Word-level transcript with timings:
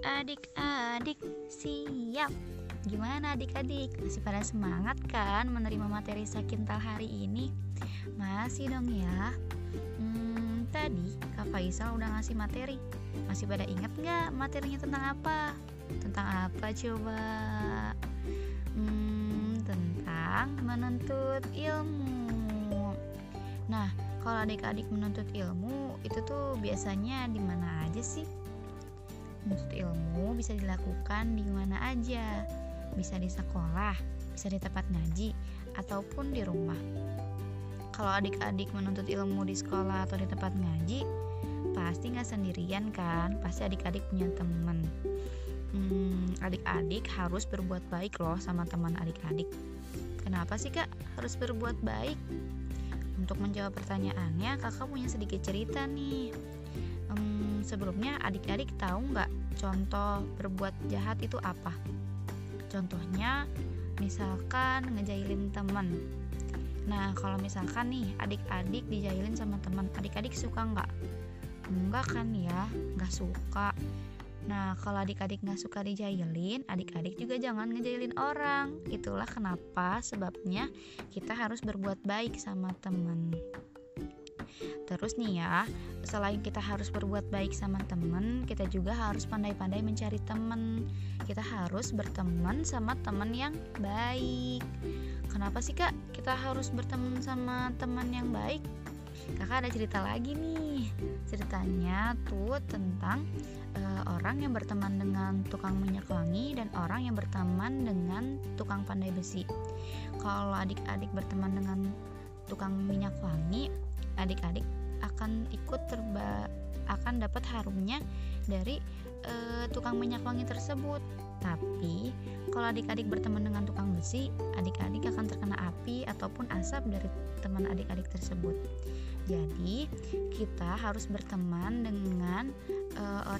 adik-adik 0.00 1.20
siap 1.52 2.32
Gimana 2.88 3.36
adik-adik? 3.36 3.92
Masih 4.00 4.24
pada 4.24 4.40
semangat 4.40 4.96
kan 5.12 5.44
menerima 5.52 5.84
materi 5.84 6.24
Sakintal 6.24 6.80
hari 6.80 7.04
ini? 7.04 7.52
Masih 8.16 8.72
dong 8.72 8.88
ya 8.88 9.36
hmm, 10.00 10.72
Tadi 10.72 11.20
Kak 11.36 11.52
Faisal 11.52 12.00
udah 12.00 12.08
ngasih 12.16 12.32
materi 12.32 12.80
Masih 13.28 13.44
pada 13.44 13.68
ingat 13.68 13.92
nggak 14.00 14.32
materinya 14.32 14.78
tentang 14.80 15.04
apa? 15.12 15.52
Tentang 16.00 16.26
apa 16.48 16.66
coba? 16.72 17.22
Hmm, 18.72 19.60
tentang 19.68 20.56
menuntut 20.64 21.44
ilmu 21.52 22.08
Nah, 23.68 23.92
kalau 24.28 24.44
adik-adik 24.44 24.84
menuntut 24.92 25.24
ilmu 25.32 25.96
itu 26.04 26.20
tuh 26.28 26.52
biasanya 26.60 27.32
di 27.32 27.40
mana 27.40 27.88
aja 27.88 28.04
sih? 28.04 28.28
Menuntut 29.48 29.72
ilmu 29.72 30.36
bisa 30.36 30.52
dilakukan 30.52 31.32
di 31.32 31.48
mana 31.48 31.80
aja. 31.80 32.44
Bisa 32.92 33.16
di 33.16 33.32
sekolah, 33.32 33.96
bisa 34.36 34.52
di 34.52 34.60
tempat 34.60 34.84
ngaji, 34.92 35.32
ataupun 35.80 36.36
di 36.36 36.44
rumah. 36.44 36.76
Kalau 37.96 38.20
adik-adik 38.20 38.68
menuntut 38.76 39.08
ilmu 39.08 39.48
di 39.48 39.56
sekolah 39.56 40.04
atau 40.04 40.20
di 40.20 40.28
tempat 40.28 40.52
ngaji, 40.52 41.08
pasti 41.72 42.12
nggak 42.12 42.28
sendirian 42.28 42.92
kan? 42.92 43.40
Pasti 43.40 43.64
adik-adik 43.64 44.04
punya 44.12 44.28
teman. 44.36 44.84
Hmm, 45.72 46.36
adik-adik 46.44 47.08
harus 47.16 47.48
berbuat 47.48 47.80
baik 47.88 48.20
loh 48.20 48.36
sama 48.36 48.68
teman 48.68 48.92
adik-adik. 49.00 49.48
Kenapa 50.20 50.60
sih 50.60 50.68
kak 50.68 50.92
harus 51.16 51.32
berbuat 51.32 51.80
baik? 51.80 52.20
Untuk 53.28 53.44
menjawab 53.44 53.76
pertanyaannya, 53.76 54.56
kakak 54.56 54.88
punya 54.88 55.04
sedikit 55.04 55.44
cerita 55.44 55.84
nih 55.84 56.32
um, 57.12 57.60
sebelumnya 57.60 58.16
adik-adik 58.24 58.72
tahu 58.80 59.04
nggak 59.12 59.28
contoh 59.60 60.24
berbuat 60.40 60.72
jahat 60.88 61.20
itu 61.20 61.36
apa? 61.44 61.76
Contohnya 62.72 63.44
misalkan 64.00 64.96
ngejailin 64.96 65.52
teman. 65.52 65.92
Nah 66.88 67.12
kalau 67.20 67.36
misalkan 67.36 67.92
nih 67.92 68.08
adik-adik 68.16 68.88
dijailin 68.88 69.36
sama 69.36 69.60
teman, 69.60 69.92
adik-adik 70.00 70.32
suka 70.32 70.64
nggak? 70.64 70.88
Enggak 71.68 72.08
kan 72.08 72.32
ya, 72.32 72.64
nggak 72.96 73.12
suka. 73.12 73.76
Nah, 74.46 74.78
kalau 74.78 75.02
adik-adik 75.02 75.42
nggak 75.42 75.58
suka 75.58 75.82
dijailin, 75.82 76.62
adik-adik 76.70 77.18
juga 77.18 77.40
jangan 77.40 77.72
ngejailin 77.74 78.14
orang. 78.14 78.78
Itulah 78.86 79.26
kenapa 79.26 79.98
sebabnya 80.04 80.70
kita 81.10 81.34
harus 81.34 81.58
berbuat 81.64 82.04
baik 82.06 82.38
sama 82.38 82.70
teman. 82.78 83.34
Terus 84.88 85.20
nih 85.20 85.44
ya, 85.44 85.68
selain 86.00 86.40
kita 86.40 86.64
harus 86.64 86.88
berbuat 86.88 87.28
baik 87.28 87.52
sama 87.52 87.76
temen, 87.92 88.48
kita 88.48 88.64
juga 88.72 88.96
harus 88.96 89.28
pandai-pandai 89.28 89.84
mencari 89.84 90.16
temen. 90.24 90.88
Kita 91.28 91.44
harus 91.44 91.92
berteman 91.92 92.64
sama 92.64 92.96
teman 93.04 93.36
yang 93.36 93.52
baik. 93.76 94.64
Kenapa 95.28 95.60
sih 95.60 95.76
kak 95.76 95.92
kita 96.16 96.32
harus 96.32 96.72
berteman 96.72 97.20
sama 97.20 97.68
teman 97.76 98.08
yang 98.16 98.32
baik? 98.32 98.64
Kakak 99.36 99.66
ada 99.66 99.68
cerita 99.68 99.98
lagi 100.00 100.32
nih. 100.32 100.88
Ceritanya 101.28 102.16
tuh 102.24 102.56
tentang 102.64 103.28
uh, 103.78 104.02
orang 104.18 104.42
yang 104.42 104.52
berteman 104.52 104.98
dengan 104.98 105.46
tukang 105.46 105.78
minyak 105.78 106.04
wangi 106.10 106.58
dan 106.58 106.66
orang 106.74 107.06
yang 107.06 107.14
berteman 107.14 107.86
dengan 107.86 108.36
tukang 108.58 108.82
pandai 108.82 109.14
besi. 109.14 109.46
Kalau 110.18 110.54
adik-adik 110.54 111.10
berteman 111.14 111.54
dengan 111.54 111.78
tukang 112.50 112.74
minyak 112.74 113.14
wangi, 113.22 113.70
adik-adik 114.18 114.66
akan 114.98 115.46
ikut 115.54 115.80
terba 115.86 116.50
akan 116.88 117.20
dapat 117.20 117.44
harumnya 117.52 118.00
dari 118.48 118.80
e, 119.28 119.34
tukang 119.70 120.00
minyak 120.00 120.24
wangi 120.24 120.48
tersebut. 120.48 121.04
Tapi 121.38 122.10
kalau 122.50 122.72
adik-adik 122.72 123.06
berteman 123.06 123.46
dengan 123.46 123.62
tukang 123.68 123.92
besi, 123.94 124.32
adik-adik 124.58 125.06
akan 125.06 125.28
terkena 125.28 125.56
api 125.60 126.08
ataupun 126.08 126.48
asap 126.56 126.88
dari 126.90 127.08
teman 127.44 127.68
adik-adik 127.68 128.08
tersebut. 128.10 128.56
Jadi, 129.28 129.84
kita 130.32 130.80
harus 130.80 131.04
berteman 131.04 131.84
dengan 131.84 132.08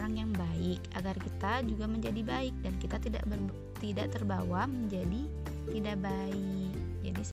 orang 0.09 0.25
yang 0.25 0.33
baik 0.33 0.81
agar 0.97 1.21
kita 1.21 1.53
juga 1.69 1.85
menjadi 1.85 2.25
baik 2.25 2.55
dan 2.65 2.73
kita 2.81 2.97
tidak 2.97 3.29
ber, 3.29 3.45
tidak 3.77 4.09
terbawa 4.09 4.65
menjadi 4.65 5.29
tidak 5.69 6.01
baik. 6.01 6.73
Jadi 7.05 7.23